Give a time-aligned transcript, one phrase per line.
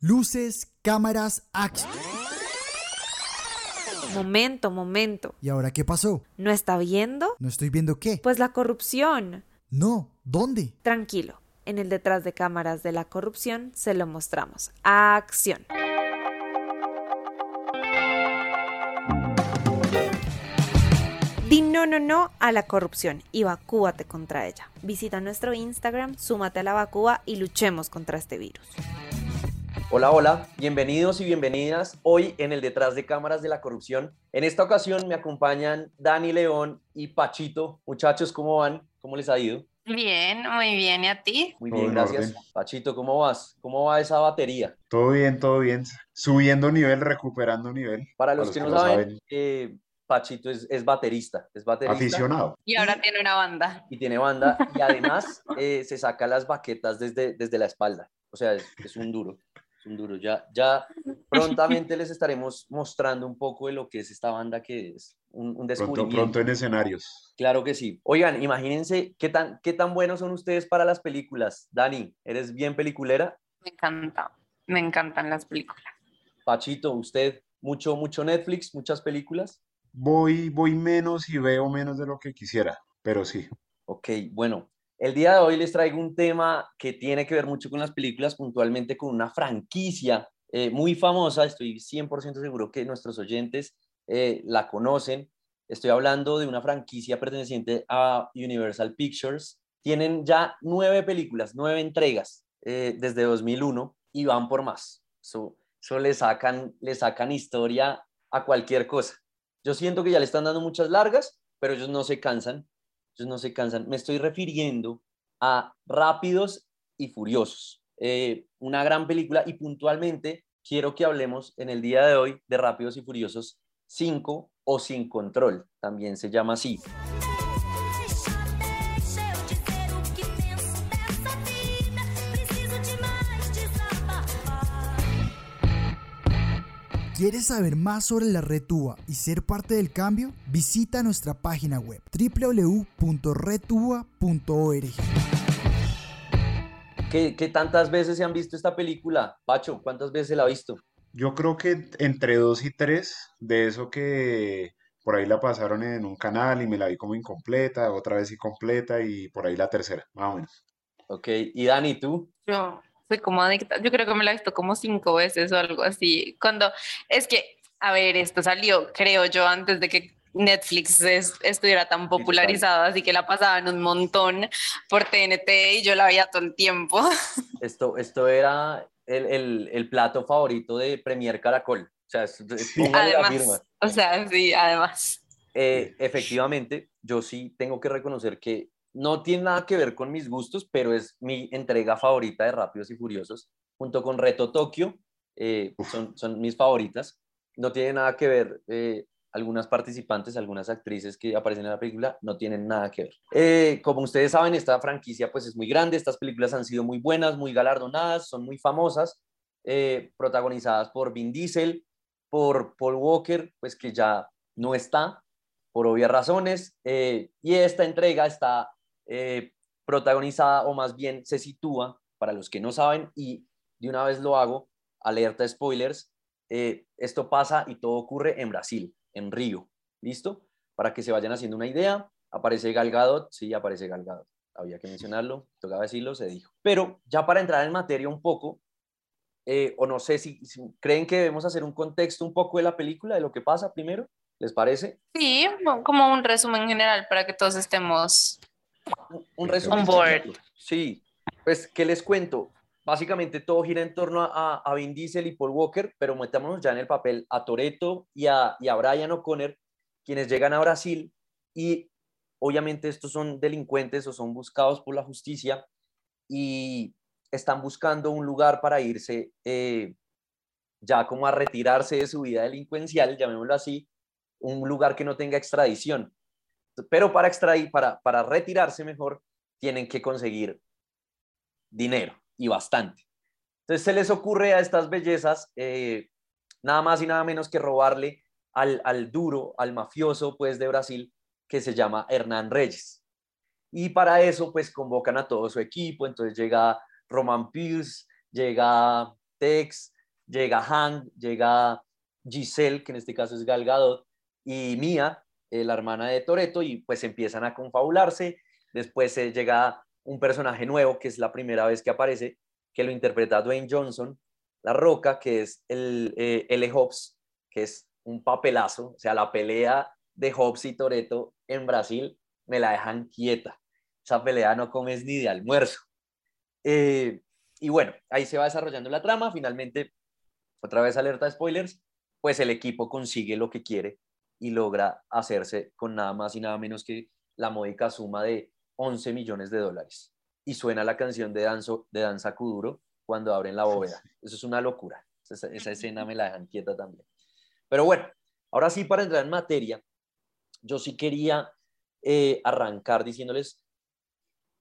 [0.00, 1.90] Luces, cámaras, acción.
[4.14, 5.34] Momento, momento.
[5.42, 6.22] ¿Y ahora qué pasó?
[6.36, 7.34] ¿No está viendo?
[7.40, 8.20] ¿No estoy viendo qué?
[8.22, 9.42] Pues la corrupción.
[9.70, 10.72] No, ¿dónde?
[10.82, 14.70] Tranquilo, en el detrás de cámaras de la corrupción se lo mostramos.
[14.84, 15.66] Acción.
[21.48, 24.70] Di no, no, no a la corrupción y vacúate contra ella.
[24.82, 28.64] Visita nuestro Instagram, súmate a la vacúa y luchemos contra este virus.
[29.90, 34.14] Hola, hola, bienvenidos y bienvenidas hoy en el Detrás de Cámaras de la Corrupción.
[34.32, 37.80] En esta ocasión me acompañan Dani León y Pachito.
[37.86, 38.86] Muchachos, ¿cómo van?
[39.00, 39.64] ¿Cómo les ha ido?
[39.86, 41.04] Bien, muy bien.
[41.04, 41.56] ¿Y a ti?
[41.58, 42.28] Muy bien, en gracias.
[42.28, 42.42] orden.
[42.52, 43.56] Pachito, ¿cómo vas?
[43.62, 44.76] ¿Cómo va esa batería?
[44.88, 45.84] Todo bien, todo bien.
[46.12, 48.06] Subiendo nivel, recuperando nivel.
[48.18, 49.74] Para los, que no saben, eh,
[50.06, 52.58] Pachito es, es baterista, es baterista aficionado.
[52.66, 53.86] Y ahora tiene una banda.
[53.88, 58.10] y tiene banda y además eh, se saca las baquetas desde, desde la espalda.
[58.30, 59.38] O sea, es, es un duro,
[59.88, 60.16] un duro.
[60.16, 60.86] Ya, ya
[61.28, 65.48] prontamente les estaremos mostrando un poco de lo que es esta banda que es un,
[65.48, 66.16] un Pronto, descubrimiento.
[66.16, 67.34] pronto en escenarios.
[67.36, 68.00] Claro que sí.
[68.04, 71.68] Oigan, imagínense qué tan, qué tan buenos son ustedes para las películas.
[71.70, 73.38] Dani, ¿eres bien peliculera?
[73.64, 74.32] Me encanta.
[74.66, 75.82] Me encantan las películas.
[76.44, 79.62] Pachito, ¿usted mucho, mucho Netflix, muchas películas?
[79.92, 83.48] Voy, voy menos y veo menos de lo que quisiera, pero sí.
[83.86, 87.70] Ok, bueno, el día de hoy les traigo un tema que tiene que ver mucho
[87.70, 91.44] con las películas, puntualmente con una franquicia eh, muy famosa.
[91.44, 93.76] Estoy 100% seguro que nuestros oyentes
[94.08, 95.30] eh, la conocen.
[95.68, 99.60] Estoy hablando de una franquicia perteneciente a Universal Pictures.
[99.82, 105.04] Tienen ya nueve películas, nueve entregas eh, desde 2001 y van por más.
[105.22, 109.14] Eso, eso le, sacan, le sacan historia a cualquier cosa.
[109.62, 112.66] Yo siento que ya le están dando muchas largas, pero ellos no se cansan.
[113.26, 113.88] No se cansan.
[113.88, 115.02] Me estoy refiriendo
[115.40, 116.66] a Rápidos
[116.96, 117.82] y Furiosos.
[117.98, 122.56] Eh, una gran película y puntualmente quiero que hablemos en el día de hoy de
[122.56, 125.66] Rápidos y Furiosos 5 o Sin Control.
[125.80, 126.78] También se llama así.
[137.18, 140.32] ¿Quieres saber más sobre la Retúa y ser parte del cambio?
[140.46, 142.84] Visita nuestra página web www.retúa.org.
[147.10, 149.36] ¿Qué, qué tantas veces se han visto esta película?
[149.44, 150.76] Pacho, ¿cuántas veces la ha visto?
[151.12, 156.04] Yo creo que entre dos y tres, de eso que por ahí la pasaron en
[156.04, 159.68] un canal y me la vi como incompleta, otra vez incompleta y por ahí la
[159.68, 160.64] tercera, más o menos.
[161.08, 162.30] Ok, y Dani, ¿tú?
[162.46, 163.80] Yo soy como adicta.
[163.80, 166.36] Yo creo que me la he visto como cinco veces o algo así.
[166.40, 166.70] Cuando
[167.08, 172.08] es que, a ver, esto salió, creo yo, antes de que Netflix es- estuviera tan
[172.08, 174.48] popularizado, así que la pasaban un montón
[174.88, 177.00] por TNT y yo la veía todo el tiempo.
[177.62, 181.90] Esto, esto era el, el- el plato favorito de Premier Caracol.
[182.06, 182.82] O sea, es- es- Sí.
[182.82, 183.44] póngale la firma.
[183.54, 185.24] Además, o sea, sí, además.
[185.54, 190.28] Eh, efectivamente, yo sí tengo que reconocer que no tiene nada que ver con mis
[190.28, 193.48] gustos, pero es mi entrega favorita de Rápidos y Furiosos,
[193.78, 194.98] junto con Reto Tokio,
[195.36, 197.20] eh, son, son mis favoritas.
[197.56, 202.18] No tiene nada que ver, eh, algunas participantes, algunas actrices que aparecen en la película,
[202.22, 203.14] no tienen nada que ver.
[203.32, 206.98] Eh, como ustedes saben, esta franquicia pues es muy grande, estas películas han sido muy
[206.98, 209.22] buenas, muy galardonadas, son muy famosas,
[210.16, 211.84] protagonizadas por Vin Diesel,
[212.30, 215.22] por Paul Walker, pues que ya no está,
[215.72, 216.76] por obvias razones.
[216.84, 218.70] eh, y esta entrega está
[219.08, 219.52] eh,
[219.84, 223.46] protagonizada, o más bien se sitúa, para los que no saben, y
[223.80, 224.68] de una vez lo hago,
[225.00, 226.12] alerta spoilers,
[226.50, 229.68] eh, esto pasa y todo ocurre en Brasil, en Río.
[230.02, 230.42] ¿Listo?
[230.76, 234.26] Para que se vayan haciendo una idea, aparece Gal Gadot, sí, aparece Gal Gadot.
[234.54, 236.52] Había que mencionarlo, tocaba decirlo, se dijo.
[236.62, 238.60] Pero ya para entrar en materia un poco,
[239.46, 240.40] eh, o no sé si
[240.80, 243.72] creen que debemos hacer un contexto un poco de la película, de lo que pasa
[243.72, 244.06] primero,
[244.38, 245.00] ¿les parece?
[245.14, 245.46] Sí,
[245.84, 248.40] como un resumen general para que todos estemos.
[249.36, 249.80] Un- resumen.
[249.80, 250.22] On board.
[250.22, 250.40] chiquito.
[250.56, 251.02] Sí,
[251.44, 252.50] pues, ¿qué les cuento?
[252.84, 256.72] Básicamente todo gira en torno a, a Vin Diesel y Paul Walker, pero metámonos ya
[256.72, 259.56] en el papel a Toretto y a, y a Brian O'Connor,
[260.04, 261.12] quienes llegan a Brasil
[261.54, 261.90] y
[262.40, 265.66] obviamente estos son delincuentes o son buscados por la justicia
[266.28, 266.94] y
[267.30, 269.94] están buscando un lugar para irse eh,
[270.80, 273.86] ya como a retirarse de su vida delincuencial, llamémoslo así,
[274.40, 276.14] un lugar que no tenga extradición.
[276.90, 279.22] Pero para extraer, para, para retirarse mejor,
[279.58, 280.60] tienen que conseguir
[281.70, 283.06] dinero y bastante.
[283.62, 286.08] Entonces se les ocurre a estas bellezas eh,
[286.62, 288.22] nada más y nada menos que robarle
[288.52, 291.12] al, al duro, al mafioso pues de Brasil,
[291.48, 293.02] que se llama Hernán Reyes.
[293.70, 299.94] Y para eso pues convocan a todo su equipo, entonces llega Roman Pierce, llega Tex,
[300.26, 301.82] llega Hank, llega
[302.28, 304.06] Giselle, que en este caso es Gal Gadot,
[304.44, 308.38] y Mia, eh, la hermana de Toreto, y pues empiezan a confabularse.
[308.72, 312.38] Después eh, llega un personaje nuevo, que es la primera vez que aparece,
[312.72, 314.18] que lo interpreta Dwayne Johnson,
[314.62, 316.70] La Roca, que es el eh, L.
[316.72, 317.18] Hobbs,
[317.50, 322.58] que es un papelazo, o sea, la pelea de Hobbs y Toreto en Brasil me
[322.58, 323.58] la dejan quieta.
[324.04, 325.80] Esa pelea no comes ni de almuerzo.
[326.64, 327.20] Eh,
[327.60, 329.30] y bueno, ahí se va desarrollando la trama.
[329.32, 329.92] Finalmente,
[330.60, 331.82] otra vez alerta de spoilers,
[332.20, 333.98] pues el equipo consigue lo que quiere
[334.38, 339.12] y logra hacerse con nada más y nada menos que la módica suma de 11
[339.12, 340.14] millones de dólares.
[340.44, 344.02] Y suena la canción de, Danzo, de Danza Kuduro cuando abren la bóveda.
[344.22, 345.04] Eso es una locura.
[345.28, 347.04] Esa, esa escena me la dejan quieta también.
[347.68, 348.06] Pero bueno,
[348.50, 349.82] ahora sí, para entrar en materia,
[350.62, 351.50] yo sí quería
[352.02, 353.62] eh, arrancar diciéndoles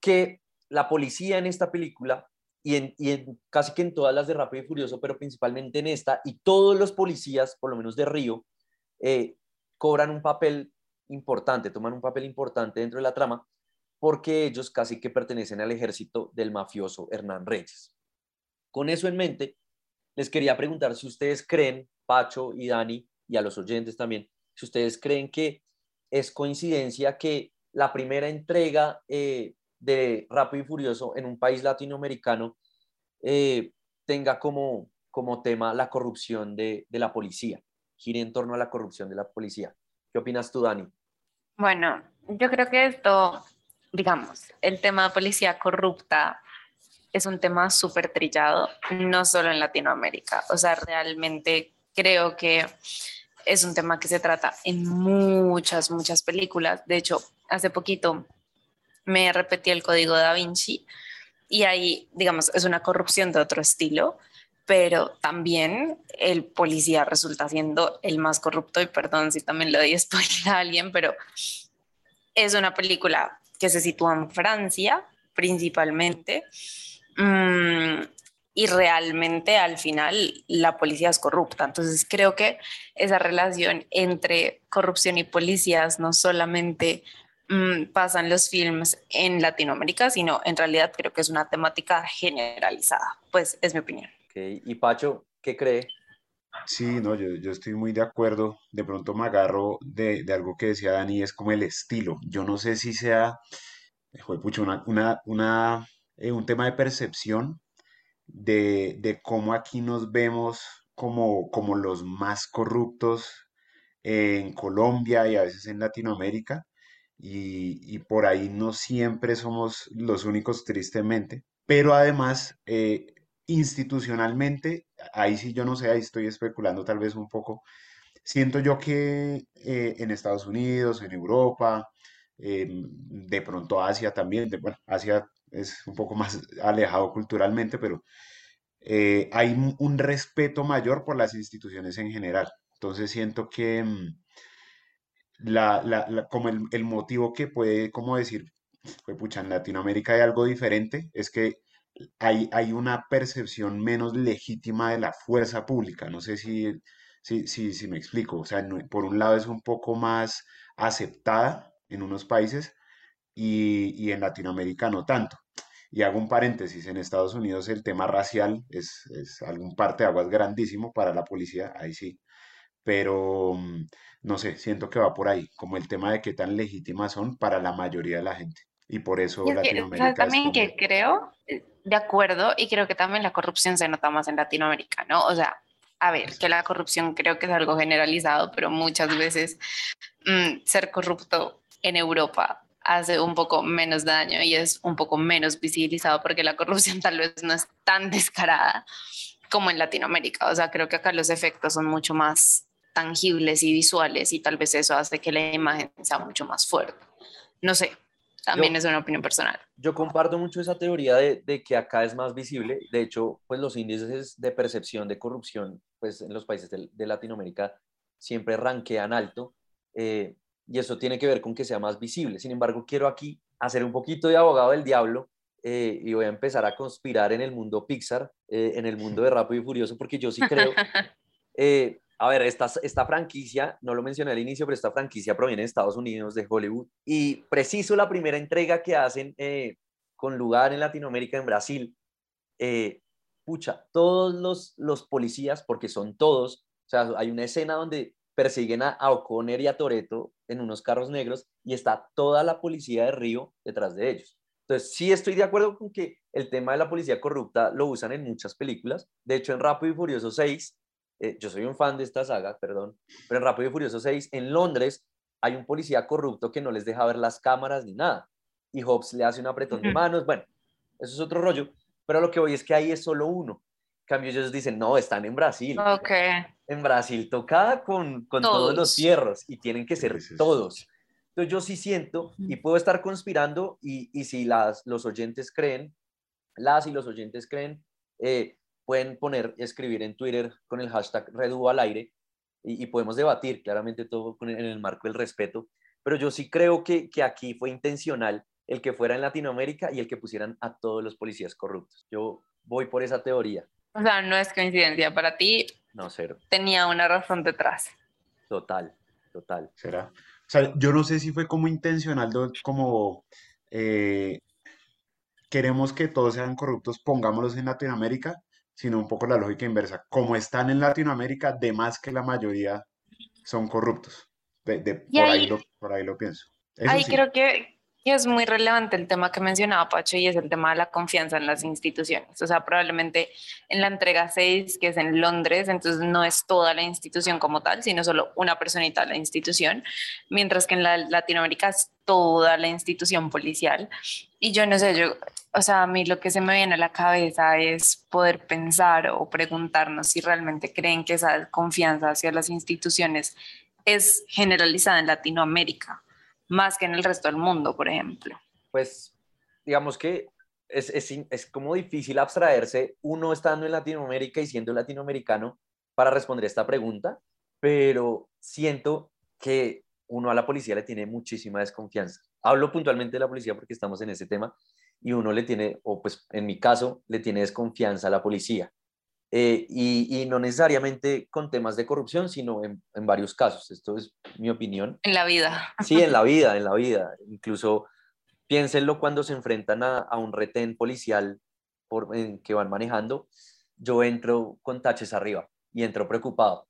[0.01, 2.29] que la policía en esta película
[2.63, 5.79] y en, y en casi que en todas las de Rápido y Furioso, pero principalmente
[5.79, 8.45] en esta, y todos los policías, por lo menos de Río,
[8.99, 9.37] eh,
[9.77, 10.73] cobran un papel
[11.09, 13.47] importante, toman un papel importante dentro de la trama,
[13.99, 17.95] porque ellos casi que pertenecen al ejército del mafioso Hernán Reyes.
[18.71, 19.57] Con eso en mente,
[20.15, 24.65] les quería preguntar si ustedes creen, Pacho y Dani, y a los oyentes también, si
[24.65, 25.63] ustedes creen que
[26.11, 32.57] es coincidencia que la primera entrega eh, de Rápido y Furioso en un país latinoamericano
[33.21, 33.73] eh,
[34.05, 37.61] tenga como, como tema la corrupción de, de la policía,
[37.97, 39.73] gire en torno a la corrupción de la policía.
[40.11, 40.87] ¿Qué opinas tú, Dani?
[41.57, 43.43] Bueno, yo creo que esto,
[43.91, 46.41] digamos, el tema de policía corrupta
[47.11, 50.43] es un tema súper trillado, no solo en Latinoamérica.
[50.49, 52.65] O sea, realmente creo que
[53.45, 56.85] es un tema que se trata en muchas, muchas películas.
[56.85, 57.19] De hecho,
[57.49, 58.25] hace poquito
[59.05, 60.85] me repetí el código da Vinci
[61.49, 64.17] y ahí, digamos, es una corrupción de otro estilo,
[64.67, 69.97] pero también el policía resulta siendo el más corrupto y perdón si también le doy
[69.97, 71.15] spoiler a alguien, pero
[72.35, 75.03] es una película que se sitúa en Francia
[75.33, 76.43] principalmente
[77.15, 78.01] mm,
[78.53, 81.63] y realmente al final la policía es corrupta.
[81.63, 82.59] Entonces creo que
[82.93, 87.03] esa relación entre corrupción y policías no solamente
[87.47, 93.17] mm, pasan los films en Latinoamérica, sino en realidad creo que es una temática generalizada.
[93.31, 94.16] Pues es mi opinión.
[94.65, 95.87] Y Pacho, ¿qué cree?
[96.65, 98.57] Sí, no, yo, yo estoy muy de acuerdo.
[98.71, 102.17] De pronto me agarro de, de algo que decía Dani, es como el estilo.
[102.27, 103.37] Yo no sé si sea,
[104.21, 105.87] juepucha, una, una, una,
[106.17, 107.59] eh, un tema de percepción
[108.27, 110.61] de, de cómo aquí nos vemos
[110.95, 113.29] como, como los más corruptos
[114.03, 116.65] en Colombia y a veces en Latinoamérica.
[117.19, 121.43] Y, y por ahí no siempre somos los únicos, tristemente.
[121.65, 123.07] Pero además, eh,
[123.47, 127.63] institucionalmente, ahí sí yo no sé, ahí estoy especulando tal vez un poco.
[128.23, 131.89] Siento yo que eh, en Estados Unidos, en Europa,
[132.37, 138.03] de pronto Asia también, de- bueno, Asia es un poco más alejado culturalmente, pero
[138.81, 142.49] eh, hay un respeto mayor por las instituciones en general.
[142.75, 144.17] Entonces siento que mm,
[145.39, 148.45] la- la- como el, el motivo que puede, como decir,
[149.05, 151.57] pues, pucha, en Latinoamérica hay algo diferente, es que
[152.19, 156.09] hay, hay una percepción menos legítima de la fuerza pública.
[156.09, 156.73] No sé si,
[157.21, 158.39] si, si, me explico.
[158.39, 160.43] O sea, por un lado es un poco más
[160.77, 162.73] aceptada en unos países
[163.35, 165.37] y, y en Latinoamérica no tanto.
[165.91, 170.09] Y hago un paréntesis, en Estados Unidos el tema racial es, es algún parte de
[170.09, 172.19] aguas grandísimo para la policía, ahí sí,
[172.83, 173.87] pero mm,
[174.23, 177.37] no sé, siento que va por ahí, como el tema de qué tan legítimas son
[177.37, 178.61] para la mayoría de la gente.
[178.89, 180.53] Y por eso Y es que, ¿sabes Latinoamérica es también como...
[180.53, 184.37] que creo, eh, de acuerdo, y creo que también la corrupción se nota más en
[184.37, 185.25] Latinoamérica, ¿no?
[185.25, 185.57] O sea,
[185.99, 189.57] a ver, que la corrupción creo que es algo generalizado, pero muchas veces
[190.25, 195.59] mm, ser corrupto en Europa hace un poco menos daño y es un poco menos
[195.59, 198.85] visibilizado porque la corrupción tal vez no es tan descarada
[199.49, 200.49] como en Latinoamérica.
[200.49, 204.57] O sea, creo que acá los efectos son mucho más tangibles y visuales y tal
[204.57, 207.05] vez eso hace que la imagen sea mucho más fuerte.
[207.61, 207.95] No sé,
[208.47, 209.59] también Yo- es una opinión personal.
[209.75, 212.79] Yo comparto mucho esa teoría de, de que acá es más visible.
[212.91, 217.05] De hecho, pues los índices de percepción de corrupción, pues en los países de, de
[217.05, 217.73] Latinoamérica
[218.17, 219.53] siempre ranquean alto.
[219.93, 220.35] eh,
[220.69, 222.39] y eso tiene que ver con que sea más visible.
[222.39, 225.29] Sin embargo, quiero aquí hacer un poquito de abogado del diablo
[225.63, 229.21] eh, y voy a empezar a conspirar en el mundo Pixar, eh, en el mundo
[229.21, 230.71] de Rápido y Furioso, porque yo sí creo
[231.57, 235.61] eh, a ver, esta, esta franquicia, no lo mencioné al inicio, pero esta franquicia proviene
[235.61, 239.75] de Estados Unidos, de Hollywood, y preciso la primera entrega que hacen eh,
[240.15, 241.95] con lugar en Latinoamérica, en Brasil,
[242.59, 243.01] eh,
[243.45, 248.81] pucha, todos los, los policías, porque son todos, o sea, hay una escena donde persiguen
[248.81, 249.23] a, a
[249.59, 253.95] y a Toreto en unos carros negros y está toda la policía de Río detrás
[253.95, 254.37] de ellos.
[254.67, 258.11] Entonces, sí estoy de acuerdo con que el tema de la policía corrupta lo usan
[258.11, 259.09] en muchas películas.
[259.25, 260.77] De hecho, en Rápido y Furioso 6,
[261.19, 262.97] eh, yo soy un fan de esta saga, perdón,
[263.27, 265.05] pero en Rápido y Furioso 6, en Londres,
[265.41, 268.29] hay un policía corrupto que no les deja ver las cámaras ni nada.
[268.71, 270.25] Y Hobbs le hace un apretón de manos.
[270.25, 270.43] Bueno,
[270.99, 271.69] eso es otro rollo.
[272.05, 273.61] Pero lo que voy es que ahí es solo uno.
[274.01, 275.77] En cambio, ellos dicen, no, están en Brasil.
[275.79, 276.09] Ok.
[276.67, 278.69] En Brasil toca con, con todos.
[278.69, 278.95] los Todos.
[278.95, 280.87] fierros y tienen que ser todos.
[281.29, 285.93] Entonces yo sí siento y puedo estar conspirando y, y si las, los oyentes creen,
[286.55, 287.83] las y los oyentes creen,
[288.19, 288.57] eh,
[288.87, 292.13] pueden poner, escribir en Twitter con el hashtag Redu al aire
[292.63, 295.67] y, y podemos debatir claramente todo con- en el marco del respeto,
[296.03, 299.99] pero yo sí creo que, que aquí fue intencional el que fuera en Latinoamérica y
[299.99, 302.07] el que pusieran a todos los policías corruptos.
[302.09, 303.65] Yo voy por esa teoría.
[303.93, 305.13] O sea, no es coincidencia.
[305.13, 306.37] Para ti No, cero.
[306.49, 307.89] tenía una razón detrás.
[308.47, 308.95] Total,
[309.33, 309.69] total.
[309.75, 310.11] ¿Será?
[310.13, 313.25] O sea, yo no sé si fue como intencional, do- como
[313.69, 314.39] eh,
[315.49, 318.41] queremos que todos sean corruptos, pongámoslos en Latinoamérica,
[318.77, 320.05] sino un poco la lógica inversa.
[320.07, 322.83] Como están en Latinoamérica, de más que la mayoría
[323.43, 324.29] son corruptos.
[324.63, 326.45] De, por ahí ahí- lo, por ahí lo pienso.
[326.75, 327.11] Eso Ahí sí.
[327.11, 327.76] creo que,
[328.07, 330.85] que es muy relevante el tema que mencionaba Pacho y es el tema de la
[330.85, 332.41] confianza en las instituciones.
[332.41, 333.29] O sea, probablemente
[333.67, 337.59] en la entrega 6, que es en Londres, entonces no es toda la institución como
[337.59, 339.83] tal, sino solo una personita de la institución,
[340.29, 343.89] mientras que en la Latinoamérica es toda la institución policial.
[344.39, 345.17] Y yo no sé, yo,
[345.51, 349.09] o sea, a mí lo que se me viene a la cabeza es poder pensar
[349.09, 353.35] o preguntarnos si realmente creen que esa confianza hacia las instituciones
[353.83, 356.03] es generalizada en Latinoamérica
[356.49, 358.35] más que en el resto del mundo, por ejemplo.
[358.71, 359.13] pues
[359.65, 360.29] digamos que
[360.69, 365.59] es, es, es como difícil abstraerse uno estando en Latinoamérica y siendo latinoamericano
[365.93, 367.19] para responder esta pregunta,
[367.59, 372.21] pero siento que uno a la policía le tiene muchísima desconfianza.
[372.41, 374.55] Hablo puntualmente de la policía porque estamos en ese tema
[375.01, 378.71] y uno le tiene, o pues en mi caso, le tiene desconfianza a la policía.
[379.31, 383.69] Eh, y, y no necesariamente con temas de corrupción, sino en, en varios casos.
[383.71, 384.99] Esto es mi opinión.
[385.03, 385.73] En la vida.
[385.83, 387.11] Sí, en la vida, en la vida.
[387.27, 387.87] Incluso
[388.47, 391.39] piénsenlo cuando se enfrentan a, a un retén policial
[391.89, 393.27] por, en que van manejando.
[393.75, 396.67] Yo entro con taches arriba y entro preocupado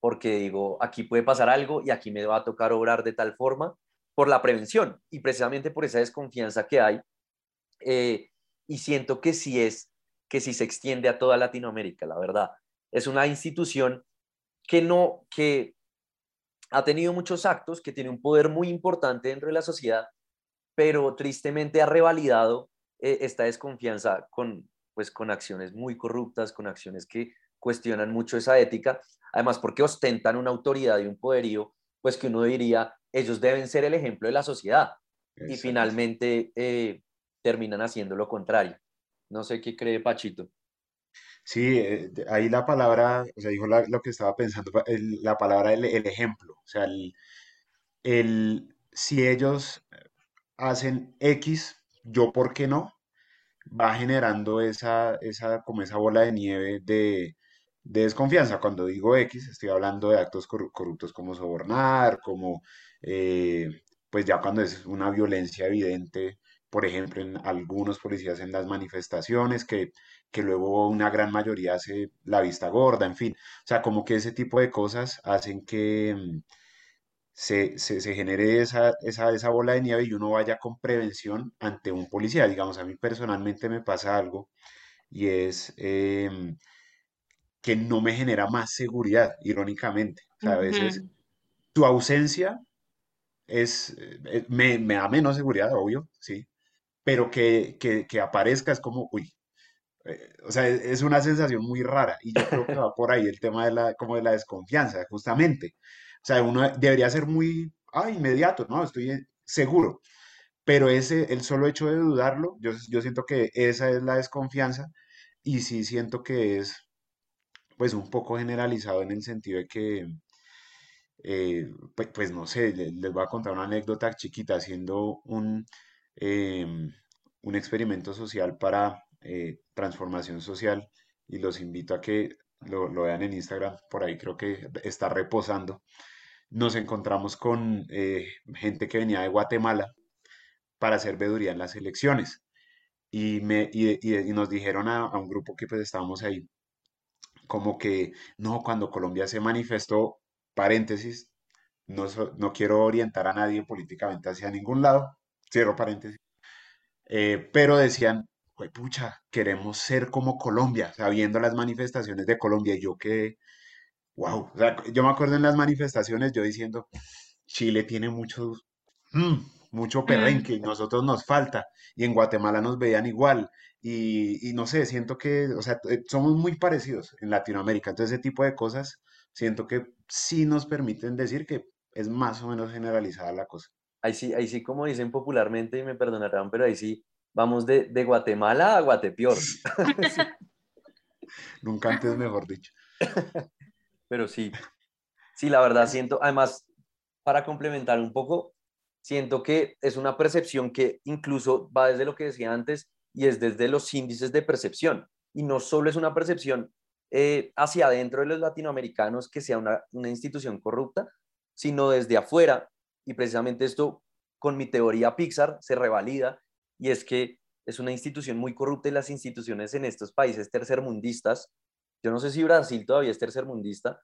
[0.00, 3.36] porque digo, aquí puede pasar algo y aquí me va a tocar obrar de tal
[3.36, 3.76] forma
[4.14, 7.00] por la prevención y precisamente por esa desconfianza que hay.
[7.80, 8.28] eh,
[8.66, 9.90] y siento que sí es,
[10.30, 12.52] que sí se extiende a toda Latinoamérica, la verdad.
[12.92, 14.04] Es una institución
[14.66, 15.74] que no, que
[16.70, 20.06] ha tenido muchos actos, que tiene un poder muy importante dentro de la sociedad,
[20.76, 22.70] pero tristemente ha revalidado
[23.00, 28.58] eh, esta desconfianza con, pues, con acciones muy corruptas, con acciones que cuestionan mucho esa
[28.58, 29.00] ética,
[29.32, 33.84] además porque ostentan una autoridad y un poderío, pues que uno diría, ellos deben ser
[33.84, 34.92] el ejemplo de la sociedad
[35.36, 37.02] y finalmente eh,
[37.42, 38.78] terminan haciendo lo contrario.
[39.36, 40.50] No sé qué cree Pachito.
[41.44, 44.70] Sí, eh, ahí la palabra, o sea, dijo lo que estaba pensando,
[45.22, 47.12] la palabra el, el ejemplo, o sea, el,
[48.04, 49.86] el- si ellos
[50.58, 52.94] hacen X, yo por qué no,
[53.80, 57.36] va generando esa, esa, como esa bola de nieve de,
[57.84, 58.60] de desconfianza.
[58.60, 62.62] Cuando digo X, estoy hablando de actos corru- corruptos como sobornar, como,
[63.02, 63.70] eh,
[64.10, 66.38] pues ya cuando es una violencia evidente,
[66.70, 69.92] por ejemplo, en algunos policías en las manifestaciones, que,
[70.30, 73.34] que luego una gran mayoría hace la vista gorda, en fin.
[73.34, 76.40] O sea, como que ese tipo de cosas hacen que mm,
[77.32, 81.54] se, se, se genere esa, esa, esa bola de nieve y uno vaya con prevención
[81.60, 82.46] ante un policía.
[82.48, 84.50] Digamos, a mí personalmente me pasa algo
[85.10, 86.56] y es em,
[87.62, 90.22] que no me genera más seguridad, irónicamente.
[90.38, 91.02] O sea, a veces
[91.72, 92.60] tu ausencia
[93.46, 96.46] es, eh, eh, me, me da menos seguridad, obvio, sí,
[97.10, 99.32] pero que, que, que aparezca es como, uy,
[100.06, 103.12] eh, o sea, es, es una sensación muy rara y yo creo que va por
[103.12, 105.74] ahí el tema de la, como de la desconfianza, justamente.
[106.22, 108.84] O sea, uno debería ser muy, ah, inmediato, ¿no?
[108.84, 110.00] Estoy seguro,
[110.64, 114.88] pero ese, el solo hecho de dudarlo, yo, yo siento que esa es la desconfianza
[115.42, 116.76] y sí siento que es,
[117.76, 120.06] pues, un poco generalizado en el sentido de que
[121.22, 125.66] eh, pues, pues no sé, le- les, voy a contar una anécdota chiquita, haciendo un,
[126.16, 126.92] em,
[127.42, 130.88] un experimento social para eh, transformación social
[131.28, 132.30] y los invito a que
[132.62, 135.82] lo, lo vean en Instagram, por ahí creo que está reposando.
[136.50, 139.92] Nos encontramos con eh, gente que venía de Guatemala
[140.78, 142.42] para hacer veeduría en las elecciones.
[143.12, 146.48] y, me, y, y- nos dijeron a, a un grupo que pues estábamos ahí,
[147.46, 150.18] como que no, cuando Colombia se manifestó,
[150.54, 151.30] paréntesis,
[151.86, 152.06] no,
[152.38, 155.16] no quiero orientar a nadie políticamente hacia ningún lado,
[155.50, 156.18] cierro paréntesis,
[157.06, 158.26] eh, pero decían,
[158.74, 163.36] pucha, queremos ser como Colombia, sabiendo las manifestaciones de Colombia, y yo que,
[164.16, 166.88] wow, o sea, yo me acuerdo en las manifestaciones yo diciendo,
[167.46, 168.52] Chile tiene mucho,
[169.12, 169.36] mm,
[169.72, 171.66] mucho Mm, perrenque y nosotros nos falta,
[171.96, 173.50] y en Guatemala nos veían igual,
[173.82, 178.14] y, y no sé, siento que, o sea, eh, somos muy parecidos en Latinoamérica, entonces
[178.14, 179.00] ese tipo de cosas
[179.32, 183.68] siento que sí nos permiten decir que es más o menos generalizada la cosa.
[184.02, 187.04] Ahí sí, ahí sí, como dicen popularmente, y me perdonarán, pero ahí sí,
[187.34, 189.36] vamos de, de Guatemala a Guatepeor.
[190.10, 190.22] Sí,
[191.62, 192.72] Nunca antes mejor dicho.
[194.08, 194.50] pero sí,
[195.36, 196.66] sí, la verdad siento, además,
[197.22, 198.54] para complementar un poco,
[199.02, 203.40] siento que es una percepción que incluso va desde lo que decía antes y es
[203.40, 205.08] desde los índices de percepción.
[205.32, 206.72] Y no solo es una percepción
[207.10, 211.08] eh, hacia adentro de los latinoamericanos que sea una, una institución corrupta,
[211.54, 212.68] sino desde afuera.
[213.10, 214.04] Y precisamente esto
[214.38, 216.40] con mi teoría Pixar se revalida
[216.78, 221.50] y es que es una institución muy corrupta y las instituciones en estos países tercermundistas,
[222.04, 224.00] yo no sé si Brasil todavía es tercermundista,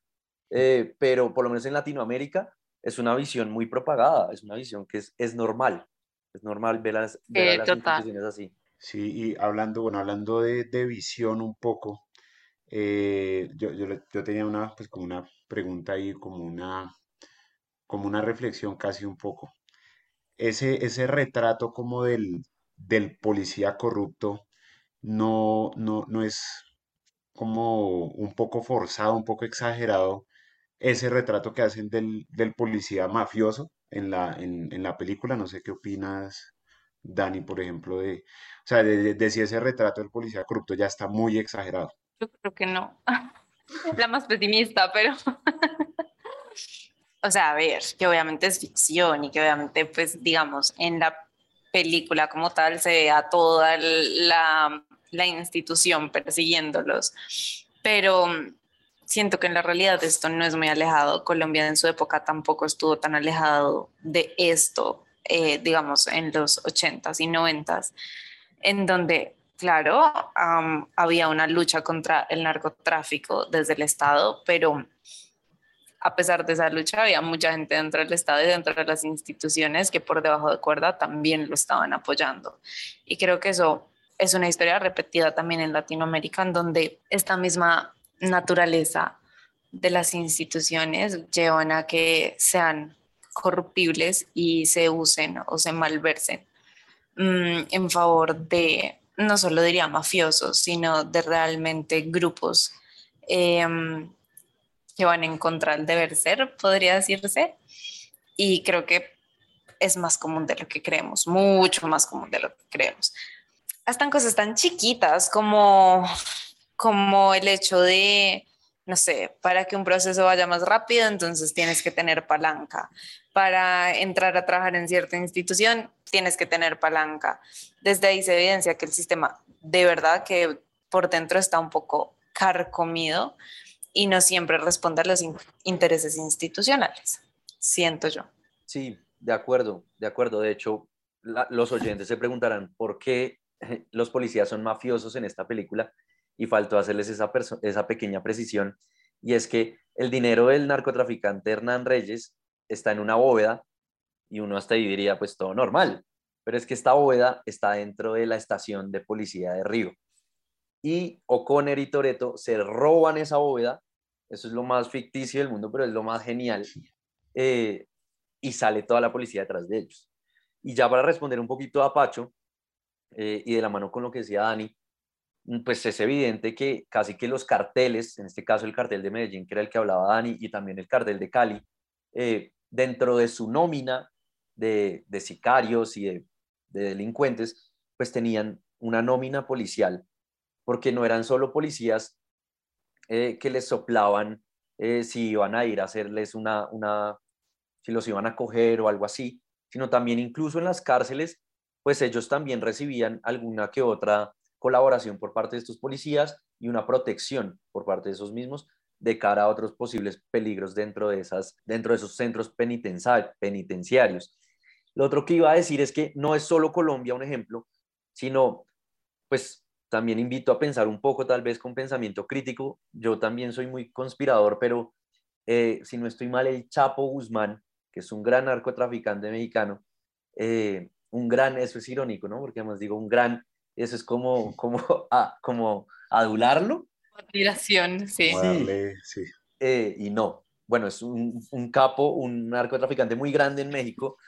[0.50, 4.86] eh, pero por lo menos en Latinoamérica es una visión muy propagada, es una visión
[4.86, 5.86] que es, es normal,
[6.34, 8.52] es normal ver, las, ver eh, las instituciones así.
[8.76, 12.08] Sí, y hablando, bueno, hablando de, de visión un poco,
[12.66, 16.92] eh, yo, yo, yo tenía una, pues como una pregunta ahí, como una,
[17.86, 19.52] como una reflexión casi un poco.
[20.38, 22.42] Ese, ese retrato como del,
[22.76, 24.46] del policía corrupto
[25.02, 26.42] no, no, no es
[27.34, 30.26] como un poco forzado, un poco exagerado,
[30.80, 35.36] ese retrato que hacen del, del policía mafioso en la, en, en la película.
[35.36, 36.54] No sé qué opinas,
[37.02, 41.08] Dani, por ejemplo, de, o sea, de, si ese retrato del policía corrupto ya está
[41.08, 41.90] muy exagerado.
[42.20, 43.02] Yo creo que no.
[43.96, 45.12] La más pesimista, pero,
[47.26, 51.16] o sea, a ver, que obviamente es ficción y que obviamente, pues, digamos, en la
[51.72, 57.14] película como tal se ve a toda la, institución persiguiéndolos,
[57.82, 58.26] pero
[59.06, 61.24] siento que en la realidad esto no es muy alejado.
[61.24, 67.20] Colombia en su época tampoco estuvo tan alejado de esto, eh, digamos, en los ochentas
[67.20, 67.94] y noventas
[68.60, 70.12] en donde, claro,
[70.96, 74.86] había una lucha contra el narcotráfico desde el Estado, pero
[76.06, 79.02] a pesar de esa lucha había mucha gente dentro del Estado y dentro de las
[79.02, 82.60] instituciones que por debajo de cuerda también lo estaban apoyando.
[83.04, 87.92] Y creo que eso es una historia repetida también en Latinoamérica, en donde esta misma
[88.20, 89.16] naturaleza
[89.72, 92.96] de las instituciones llevan a que sean
[93.32, 96.46] corruptibles y se usen o se malversen
[97.16, 102.72] mm, en favor de, no solo diría mafiosos, sino de realmente grupos
[103.26, 104.08] em,
[104.96, 107.54] que van en contra del deber ser, podría decirse.
[108.36, 109.12] Y creo que
[109.78, 113.12] es más común de lo que creemos, mucho más común de lo que creemos.
[113.84, 116.08] Hasta en cosas tan chiquitas como,
[116.76, 118.46] como el hecho de,
[118.86, 122.90] no sé, para que un proceso vaya más rápido, entonces tienes que tener palanca.
[123.34, 127.40] Para entrar a trabajar en cierta institución, tienes que tener palanca.
[127.82, 132.16] Desde ahí se evidencia que el sistema de verdad que por dentro está un poco
[132.32, 133.36] carcomido
[133.96, 137.20] y no siempre responde a los in- intereses institucionales,
[137.58, 138.24] siento yo.
[138.66, 140.40] Sí, de acuerdo, de acuerdo.
[140.40, 140.88] De hecho,
[141.22, 143.38] los oyentes se preguntarán por qué
[143.90, 145.90] los policías son mafiosos en esta película
[146.36, 147.32] y faltó hacerles esa,
[147.62, 148.78] esa pequeña precisión.
[149.22, 152.36] Y es que el dinero del narcotraficante Hernán Reyes
[152.68, 153.64] está en una bóveda
[154.28, 156.04] y uno hasta ahí diría, pues todo normal.
[156.44, 159.92] Pero es que esta bóveda está dentro de la estación de policía de Río.
[160.82, 163.80] Y O'Connor y Toretto se roban esa bóveda.
[164.28, 166.66] Eso es lo más ficticio del mundo, pero es lo más genial.
[167.34, 167.86] Eh,
[168.40, 170.10] y sale toda la policía detrás de ellos.
[170.62, 172.32] Y ya para responder un poquito a Pacho,
[173.12, 174.74] eh, y de la mano con lo que decía Dani,
[175.44, 179.10] mm, pues es evidente que casi que los carteles, en este caso el cartel de
[179.10, 181.62] Medellín, que era el que hablaba Dani, y también el cartel de Cali,
[182.14, 184.10] eh, dentro de su nómina
[184.56, 186.24] de, de sicarios y de,
[186.70, 190.06] de delincuentes, pues tenían una nómina policial,
[190.64, 192.18] porque no eran solo policías
[193.08, 194.42] eh, que les soplaban
[194.78, 197.18] eh, si iban a ir a hacerles una, una,
[197.82, 199.40] si los iban a coger o algo así,
[199.70, 201.40] sino también incluso en las cárceles,
[201.82, 206.86] pues ellos también recibían alguna que otra colaboración por parte de estos policías y una
[206.86, 208.66] protección por parte de esos mismos
[208.98, 214.38] de cara a otros posibles peligros dentro de, esas, dentro de esos centros penitenciar- penitenciarios.
[214.94, 217.66] Lo otro que iba a decir es que no es solo Colombia un ejemplo,
[218.14, 218.64] sino
[219.28, 222.80] pues también invito a pensar un poco, tal vez con pensamiento crítico.
[222.92, 224.94] Yo también soy muy conspirador, pero
[225.46, 229.84] eh, si no estoy mal, el Chapo Guzmán, que es un gran narcotraficante mexicano,
[230.36, 232.40] eh, un gran, eso es irónico, ¿no?
[232.40, 233.44] Porque además digo un gran,
[233.76, 238.30] eso es como, como, ah, como adularlo, Admiración, sí.
[238.32, 239.24] Darle- sí.
[239.60, 240.44] eh, y no.
[240.68, 244.18] Bueno, es un, un capo, un narcotraficante muy grande en México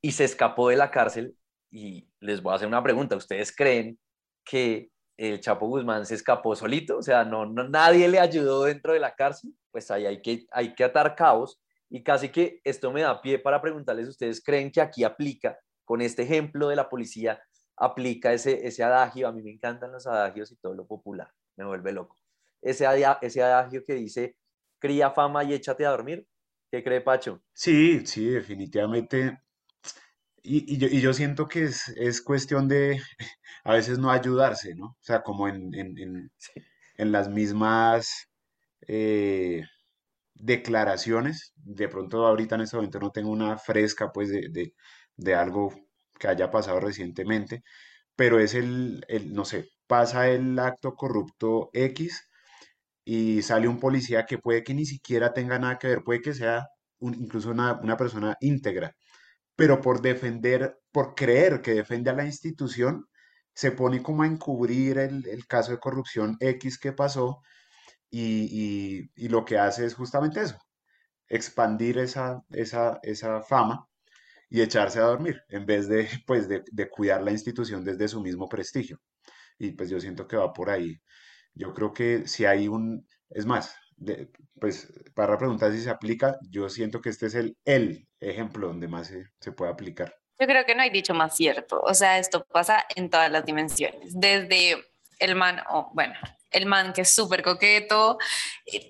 [0.00, 1.34] y se escapó de la cárcel.
[1.70, 3.16] Y les voy a hacer una pregunta.
[3.16, 3.98] ¿Ustedes creen
[4.44, 6.98] que el Chapo Guzmán se escapó solito?
[6.98, 9.54] O sea, no, no, nadie le ayudó dentro de la cárcel.
[9.70, 11.60] Pues ahí hay que, hay que atar cabos.
[11.88, 16.00] Y casi que esto me da pie para preguntarles, ¿ustedes creen que aquí aplica, con
[16.00, 17.40] este ejemplo de la policía,
[17.76, 19.28] aplica ese, ese adagio?
[19.28, 21.30] A mí me encantan los adagios y todo lo popular.
[21.56, 22.16] Me vuelve loco
[22.66, 22.86] ese,
[23.22, 24.36] ese adagio que dice,
[24.78, 26.26] cría fama y échate a dormir.
[26.70, 27.42] ¿Qué cree Pacho?
[27.52, 29.40] Sí, sí, definitivamente.
[30.46, 33.00] Y, y yo, y yo siento que es, es cuestión de
[33.64, 34.86] a veces no ayudarse, ¿no?
[34.88, 36.52] O sea, como en, en, en, Sí.
[36.96, 38.28] en las mismas
[38.88, 39.64] eh,
[40.34, 41.52] declaraciones.
[41.56, 44.74] De pronto ahorita en este momento no tengo una fresca pues de, de,
[45.16, 45.74] de algo
[46.18, 47.62] que haya pasado recientemente,
[48.16, 52.28] pero es el, el, no sé, pasa el acto corrupto X
[53.04, 56.34] y sale un policía que puede que ni siquiera tenga nada que ver, puede que
[56.34, 56.66] sea
[56.98, 58.96] un- incluso una, una persona íntegra,
[59.56, 63.08] pero por defender, por creer que defiende a la institución,
[63.54, 67.40] se pone como a encubrir el, caso de corrupción X que pasó
[68.10, 70.58] y, lo que hace es justamente eso,
[71.28, 72.42] expandir esa,
[73.48, 73.88] fama
[74.50, 75.88] y echarse a dormir, en vez
[76.26, 79.00] pues, de cuidar la institución desde su mismo prestigio.
[79.58, 81.00] Y pues yo siento que va por ahí.
[81.54, 83.76] Yo creo que si hay un, es más,
[84.60, 88.88] pues para preguntar si se aplica, yo siento que este es el, el ejemplo donde
[88.88, 90.14] más se, se puede aplicar.
[90.38, 91.80] Yo creo que no hay dicho más cierto.
[91.80, 94.12] O sea, esto pasa en todas las dimensiones.
[94.18, 94.76] Desde
[95.18, 96.14] el man, o bueno,
[96.50, 98.18] el man que es súper coqueto,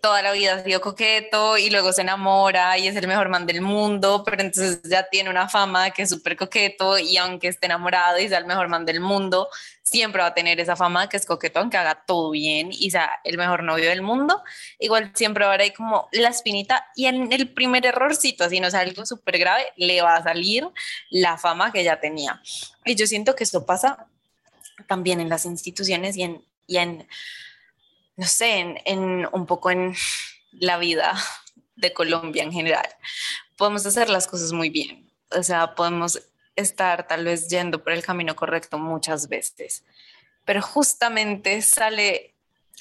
[0.01, 3.47] toda la vida ha sido coqueto y luego se enamora y es el mejor man
[3.47, 7.66] del mundo, pero entonces ya tiene una fama que es súper coqueto y aunque esté
[7.66, 9.49] enamorado y sea el mejor man del mundo,
[9.83, 13.21] siempre va a tener esa fama que es coqueto, aunque haga todo bien y sea
[13.25, 14.42] el mejor novio del mundo.
[14.79, 18.71] Igual siempre va a haber como la espinita y en el primer errorcito, así no
[18.71, 20.69] sea algo súper grave, le va a salir
[21.11, 22.40] la fama que ya tenía.
[22.85, 24.07] Y yo siento que esto pasa
[24.88, 27.07] también en las instituciones y en, y en
[28.16, 29.94] no sé, en, en un poco en
[30.52, 31.14] la vida
[31.76, 32.88] de Colombia en general.
[33.57, 36.20] Podemos hacer las cosas muy bien, o sea, podemos
[36.57, 39.85] estar tal vez yendo por el camino correcto muchas veces,
[40.44, 42.35] pero justamente sale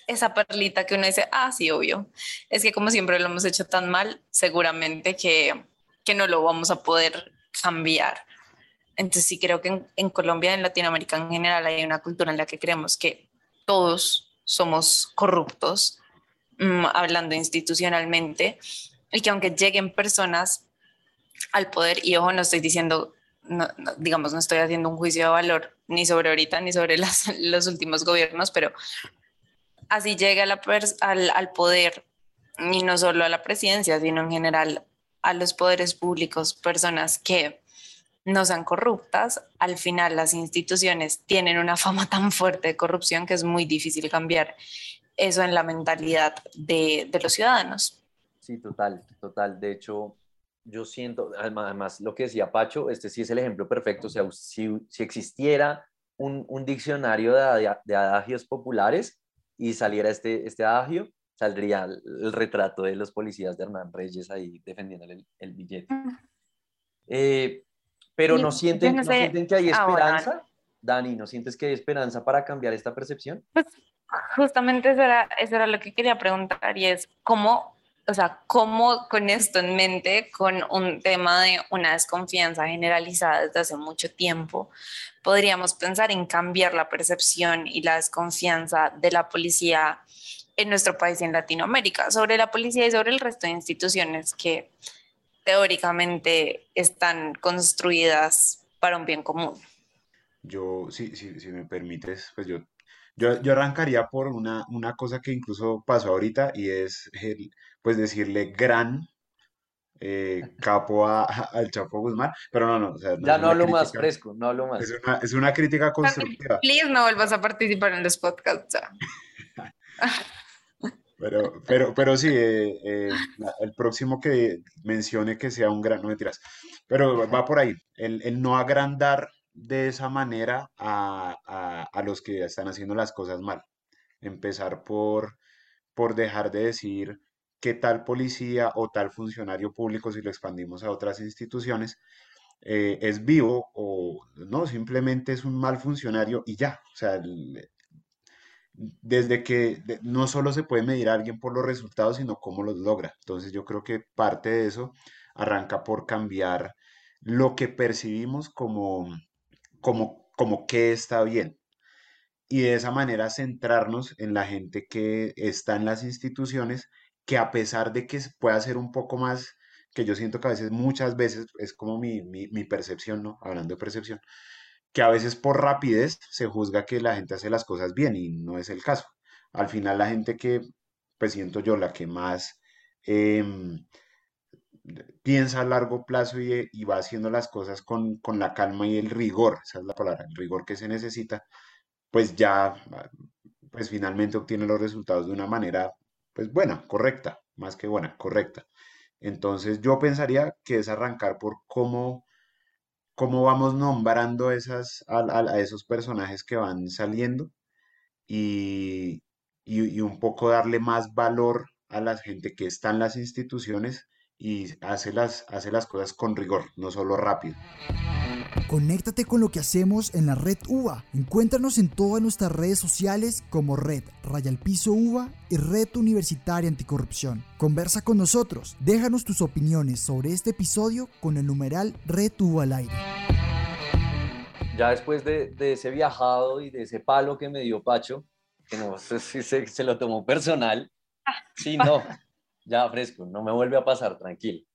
[0.07, 2.07] esa perlita que uno dice, ah, sí, obvio,
[2.49, 5.65] es que como siempre lo hemos hecho tan mal, seguramente que,
[6.03, 8.25] que no lo vamos a poder cambiar.
[8.97, 12.37] Entonces sí creo que en, en Colombia, en Latinoamérica en general, hay una cultura en
[12.37, 13.24] la que creemos que
[13.65, 15.99] todos somos corruptos,
[16.57, 18.59] mm, hablando institucionalmente,
[19.11, 20.65] y que aunque lleguen personas
[21.51, 25.29] al poder, y ojo, no estoy diciendo, no- digamos, no estoy haciendo un juicio de
[25.29, 26.97] valor ni sobre ahorita ni sobre
[27.39, 28.71] los últimos gobiernos, pero
[29.89, 30.43] así llega
[31.01, 32.05] al, al poder,
[32.57, 34.83] y no solo a la presidencia, sino en general
[35.21, 37.61] a los poderes públicos, personas que
[38.25, 43.35] no sean corruptas, al final las instituciones tienen una fama tan fuerte de corrupción que
[43.35, 44.55] es muy difícil cambiar
[45.15, 48.03] eso en la mentalidad de, de los ciudadanos.
[48.39, 49.59] Sí, total, total.
[49.59, 50.17] De hecho,
[50.65, 54.07] yo siento, además, además, lo que decía Pacho, este sí es el ejemplo perfecto.
[54.07, 59.21] O sea, si, si existiera un, un diccionario de, de adagios populares
[59.57, 64.29] y saliera este, este adagio, saldría el, el retrato de los policías de Hernán Reyes
[64.31, 65.87] ahí defendiendo el, el billete.
[67.07, 67.64] Eh,
[68.15, 70.43] pero ¿no sienten, no ¿no sé- sienten que hay esperanza?
[70.81, 73.43] Dani, ¿no sientes que hay esperanza para cambiar esta percepción?
[74.35, 77.75] Justamente eso era, eso era lo que quería preguntar y es cómo,
[78.07, 83.59] o sea, cómo con esto en mente, con un tema de una desconfianza generalizada desde
[83.61, 84.69] hace mucho tiempo,
[85.23, 89.99] podríamos pensar en cambiar la percepción y la desconfianza de la policía
[90.55, 94.35] en nuestro país y en Latinoamérica, sobre la policía y sobre el resto de instituciones
[94.35, 94.69] que
[95.45, 99.53] teóricamente están construidas para un bien común.
[100.41, 102.59] Yo, si, si, si me permites, pues yo,
[103.15, 107.49] yo, yo arrancaría por una, una cosa que incluso pasó ahorita y es el,
[107.81, 109.01] pues decirle gran
[109.99, 113.47] eh, capo a, a- al Chapo Guzmán, pero no, no, o sea, no Ya no
[113.49, 114.81] hablo más fresco, no hablo más.
[114.83, 116.59] es una, es una crítica constructiva.
[116.59, 118.77] Please no vuelvas a participar en los podcasts.
[121.25, 123.09] Pero, pero, pero sí, eh, eh,
[123.61, 126.39] el próximo que mencione que sea un gran, no mentiras,
[126.87, 132.21] pero va por ahí, el, el no agrandar de esa manera a, a- a los
[132.21, 133.61] que están haciendo las cosas mal.
[134.21, 135.37] Empezar por,
[135.95, 137.19] por dejar de decir
[137.61, 141.97] que tal policía o tal funcionario público, si lo expandimos a otras instituciones,
[142.61, 146.79] eh, es vivo o no, simplemente es un mal funcionario y ya.
[146.93, 147.69] O sea, el-
[148.77, 152.77] desde que no solo se puede medir a alguien por los resultados, sino cómo los
[152.77, 153.13] logra.
[153.21, 154.93] Entonces yo creo que parte de eso
[155.35, 156.73] arranca por cambiar
[157.21, 159.07] lo que percibimos como,
[159.81, 161.57] como, como que está bien.
[162.47, 166.89] Y de esa manera centrarnos en la gente que está en las instituciones,
[167.25, 169.55] que a pesar de que pueda ser un poco más,
[169.93, 173.39] que yo siento que a veces, muchas veces, es como mi, mi, mi percepción, ¿no?
[173.41, 174.19] Hablando de percepción,
[174.95, 178.29] que a veces por rapidez se juzga que la gente hace las cosas bien y
[178.37, 179.05] no es el caso.
[179.51, 180.61] Al final la gente que,
[181.17, 182.61] pues siento yo, la que más
[183.03, 183.85] em,
[185.21, 189.09] piensa a largo plazo y, va haciendo las cosas con, con la calma y el
[189.09, 191.43] rigor, esa es la palabra, el rigor que se necesita,
[192.09, 192.73] pues ya,
[193.71, 195.91] pues finalmente obtiene los resultados de una manera,
[196.33, 198.65] pues buena, correcta, más que buena, correcta.
[199.19, 202.24] Entonces yo pensaría que es arrancar por cómo
[203.15, 207.51] cómo vamos nombrando esas, a, a- esos personajes que van saliendo
[208.27, 209.21] y,
[209.65, 214.07] y, y un poco darle más valor a la gente que está en las instituciones
[214.37, 217.55] y hace las, hace las cosas con rigor, no solo rápido.
[218.69, 221.03] Conéctate con lo que hacemos en la red UBA.
[221.13, 226.67] Encuéntranos en todas nuestras redes sociales como Red Raya al Piso UBA y Red Universitaria
[226.67, 227.43] Anticorrupción.
[227.57, 228.75] Conversa con nosotros.
[228.79, 232.93] Déjanos tus opiniones sobre este episodio con el numeral Red UBA al aire.
[234.77, 238.25] Ya después de, de ese viajado y de ese palo que me dio Pacho,
[238.67, 240.91] que no sé si se, se lo tomó personal,
[241.55, 242.01] sí, no,
[242.65, 244.65] ya fresco, no me vuelve a pasar, tranquilo.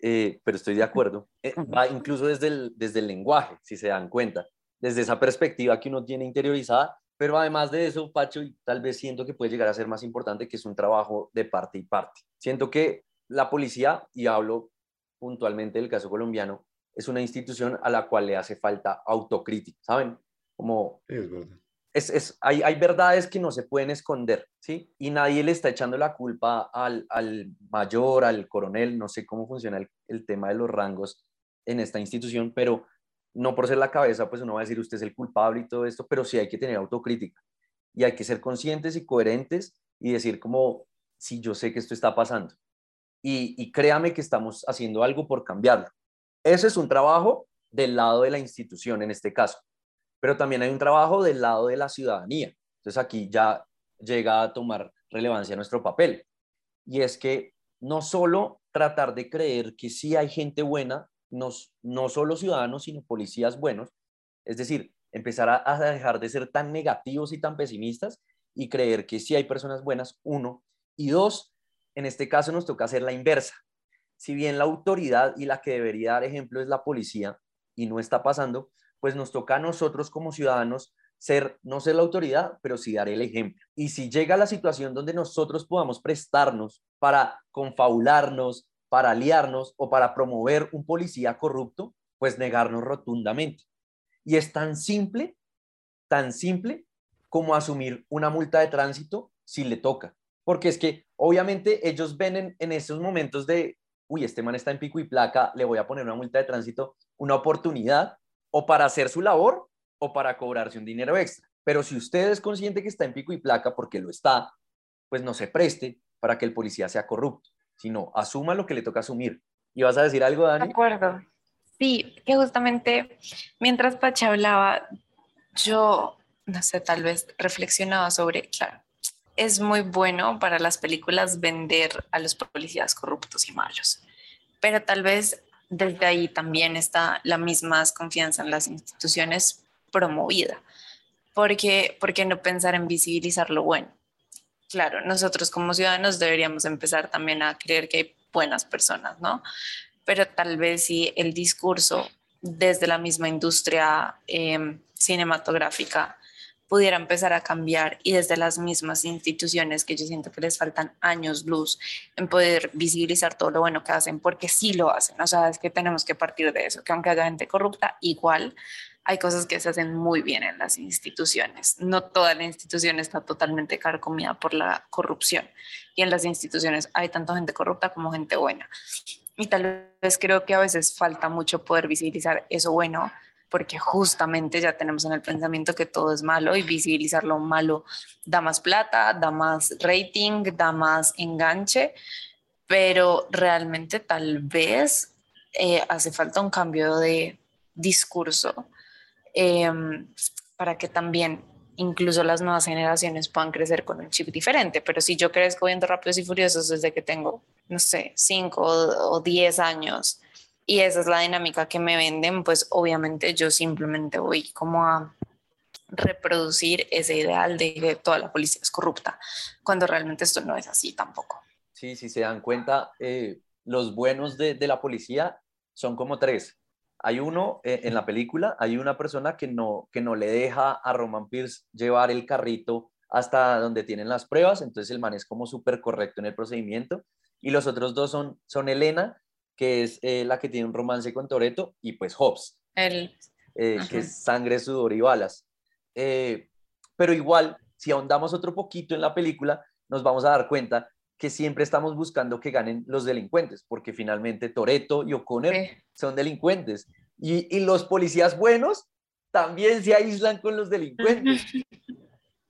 [0.00, 1.28] Eh, pero estoy de acuerdo.
[1.42, 4.46] Eh, va incluso desde el, desde el lenguaje, si se dan cuenta,
[4.78, 8.98] desde esa perspectiva que uno tiene interiorizada, pero además de eso, Pacho, y tal vez
[8.98, 11.82] siento que puede llegar a ser más importante, que es un trabajo de parte y
[11.82, 12.22] parte.
[12.38, 14.70] Siento que la policía, y hablo
[15.18, 20.18] puntualmente del caso colombiano, es una institución a la cual le hace falta autocrítica, ¿saben?
[20.56, 21.58] Como Sí, es verdad.
[21.94, 24.92] Es, es- hay, hay verdades que no se pueden esconder, ¿sí?
[24.98, 29.46] Y nadie le está echando la culpa al, al mayor, al coronel, no sé cómo
[29.48, 31.24] funciona el, el tema de los rangos
[31.66, 32.86] en esta institución, pero
[33.34, 35.68] no por ser la cabeza, pues uno va a decir usted es el culpable y
[35.68, 37.40] todo esto, pero sí hay que tener autocrítica
[37.94, 40.86] y hay que ser conscientes y coherentes y decir como,
[41.18, 42.54] sí, yo sé que esto está pasando
[43.22, 45.86] y, y créame que estamos haciendo algo por cambiarlo.
[46.44, 49.58] Eso es un trabajo del lado de la institución en este caso
[50.24, 52.50] pero también hay un trabajo del lado de la ciudadanía.
[52.78, 53.62] Entonces aquí ya
[53.98, 56.24] llega a tomar relevancia nuestro papel.
[56.86, 61.50] Y es que no solo tratar de creer que sí hay gente buena, no,
[61.82, 63.90] no solo ciudadanos, sino policías buenos,
[64.46, 68.22] es decir, empezar a, a dejar de ser tan negativos y tan pesimistas
[68.54, 70.64] y creer que sí hay personas buenas, uno.
[70.96, 71.54] Y dos,
[71.94, 73.56] en este caso nos toca hacer la inversa.
[74.16, 77.38] Si bien la autoridad y la que debería dar ejemplo es la policía
[77.76, 78.70] y no está pasando,
[79.04, 83.10] pues nos toca a nosotros como ciudadanos ser, no ser la autoridad, pero sí dar
[83.10, 83.62] el ejemplo.
[83.74, 90.14] Y si llega la situación donde nosotros podamos prestarnos para confabularnos, para aliarnos o para
[90.14, 93.64] promover un policía corrupto, pues negarnos rotundamente.
[94.24, 95.36] Y es tan simple,
[96.08, 96.86] tan simple
[97.28, 100.14] como asumir una multa de tránsito si le toca.
[100.44, 103.76] Porque es que obviamente ellos ven en, en esos momentos de,
[104.08, 106.44] uy, este man está en pico y placa, le voy a poner una multa de
[106.44, 108.16] tránsito, una oportunidad
[108.56, 111.48] o para hacer su labor o para cobrarse un dinero extra.
[111.64, 114.54] Pero si usted es consciente que está en pico y placa, porque lo está,
[115.08, 118.82] pues no se preste para que el policía sea corrupto, sino asuma lo que le
[118.82, 119.42] toca asumir.
[119.74, 120.70] ¿Y vas a decir algo, De Dani?
[120.70, 121.20] acuerdo.
[121.80, 123.18] Sí, que justamente
[123.58, 124.86] mientras Pacha hablaba,
[125.56, 128.80] yo, no sé, tal vez reflexionaba sobre, claro,
[129.34, 134.00] es muy bueno para las películas vender a los policías corruptos y malos,
[134.60, 135.42] pero tal vez
[135.76, 140.60] desde ahí también está la misma desconfianza en las instituciones promovida.
[141.34, 143.88] Porque, ¿por qué no pensar en visibilizar lo bueno?
[144.70, 149.42] Claro, nosotros como ciudadanos deberíamos empezar también a creer que hay buenas personas, ¿no?
[150.04, 152.08] Pero tal vez si el discurso
[152.40, 156.18] desde la misma industria eh, cinematográfica
[156.74, 160.92] pudiera empezar a cambiar y desde las mismas instituciones que yo siento que les faltan
[161.00, 161.78] años luz
[162.16, 165.60] en poder visibilizar todo lo bueno que hacen, porque sí lo hacen, o sea, es
[165.60, 168.56] que tenemos que partir de eso, que aunque haya gente corrupta, igual
[169.04, 171.76] hay cosas que se hacen muy bien en las instituciones.
[171.78, 175.48] No toda la institución está totalmente carcomida por la corrupción
[175.94, 178.68] y en las instituciones hay tanto gente corrupta como gente buena.
[179.36, 183.12] Y tal vez creo que a veces falta mucho poder visibilizar eso bueno
[183.54, 187.84] porque justamente ya tenemos en el pensamiento que todo es malo y visibilizar lo malo
[188.24, 191.94] da más plata, da más rating, da más enganche,
[192.66, 195.14] pero realmente tal vez
[195.52, 197.38] eh, hace falta un cambio de
[197.76, 198.66] discurso
[199.32, 200.08] em,
[200.56, 201.44] para que también
[201.76, 204.80] incluso las nuevas generaciones puedan crecer con un chip diferente.
[204.80, 209.20] Pero si yo crezco viendo Rápidos y Furiosos desde que tengo, no sé, 5 o
[209.20, 210.18] 10 años
[210.66, 215.14] y esa es la dinámica que me venden, pues obviamente yo simplemente voy como a
[215.88, 219.18] reproducir ese ideal de que toda la policía es corrupta,
[219.62, 221.42] cuando realmente esto no es así tampoco.
[221.72, 225.38] Sí, si se dan cuenta, eh, los buenos de, de la policía
[225.74, 226.58] son como tres.
[226.98, 230.72] Hay uno eh, en la película, hay una persona que no, que no le deja
[230.72, 235.26] a Roman Pierce llevar el carrito hasta donde tienen las pruebas, entonces el man es
[235.26, 237.02] como súper correcto en el procedimiento.
[237.40, 239.20] Y los otros dos son, son Elena,
[239.56, 243.16] que es eh, la que tiene un romance con Toreto, y pues Hobbs, El,
[243.54, 245.46] eh, que es sangre, sudor y balas.
[245.94, 246.48] Eh,
[246.96, 251.30] pero igual, si ahondamos otro poquito en la película, nos vamos a dar cuenta que
[251.30, 255.70] siempre estamos buscando que ganen los delincuentes, porque finalmente Toreto y O'Connor Sí.
[255.92, 256.88] son delincuentes.
[257.18, 258.88] Y, y los policías buenos
[259.30, 261.44] también se aíslan con los delincuentes.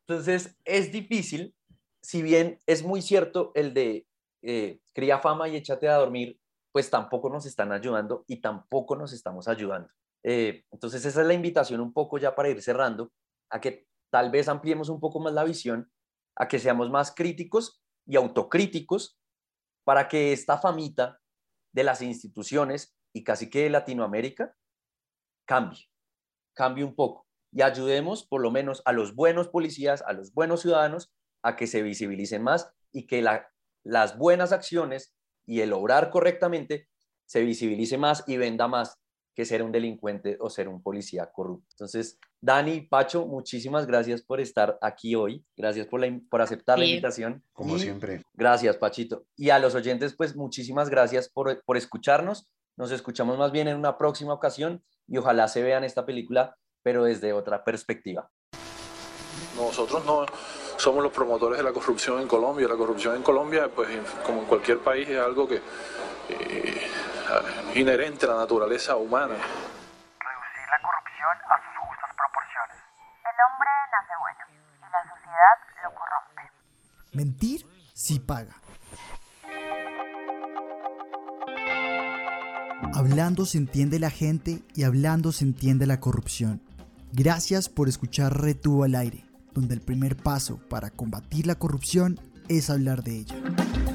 [0.06, 1.54] Entonces, es difícil,
[2.02, 4.06] si bien es muy cierto el de
[4.42, 6.38] eh, cría fama y échate a dormir,
[6.74, 9.90] pues tampoco nos están ayudando y tampoco nos estamos ayudando.
[10.24, 13.12] Eh, entonces, esa es la invitación un poco ya para ir cerrando,
[13.48, 15.92] a que tal vez ampliemos un poco más la visión,
[16.36, 19.20] a que seamos más críticos y autocríticos
[19.84, 21.20] para que esta famita
[21.72, 24.56] de las instituciones y casi que de Latinoamérica
[25.46, 25.86] cambie,
[26.54, 30.62] cambie un poco y ayudemos por lo menos a los buenos policías, a los buenos
[30.62, 31.12] ciudadanos
[31.44, 33.48] a que se visibilicen más y que la-
[33.84, 35.14] las buenas acciones
[35.46, 36.88] y el obrar correctamente
[37.26, 38.98] se visibilice más y venda más
[39.34, 41.66] que ser un delincuente o ser un policía corrupto.
[41.72, 45.44] Entonces, Dani, Pacho, muchísimas gracias por estar aquí hoy.
[45.56, 47.42] Gracias por, la por aceptar la invitación.
[47.52, 48.22] Como Y siempre.
[48.34, 49.26] Gracias, Pachito.
[49.36, 52.46] Y a los oyentes, pues muchísimas gracias por, por escucharnos.
[52.76, 57.04] Nos escuchamos más bien en una próxima ocasión y ojalá se vean esta película, pero
[57.04, 58.30] desde otra perspectiva.
[59.56, 60.26] Nosotros no
[60.76, 62.68] somos los promotores de la corrupción en Colombia.
[62.68, 63.88] La corrupción en Colombia, pues
[64.24, 65.56] como en cualquier país, es algo que
[66.28, 66.90] eh,
[67.70, 69.34] es inherente a la naturaleza humana.
[69.34, 72.76] reducir la corrupción a sus justas proporciones.
[73.24, 74.44] El hombre nace bueno
[74.78, 76.42] y la sociedad lo corrompe.
[77.12, 78.54] Mentir sí paga.
[82.94, 86.62] Hablando se entiende la gente y hablando se entiende la corrupción.
[87.12, 89.23] Gracias por escuchar Retuvo al aire,
[89.54, 93.93] donde el primer paso para combatir la corrupción es hablar de ella.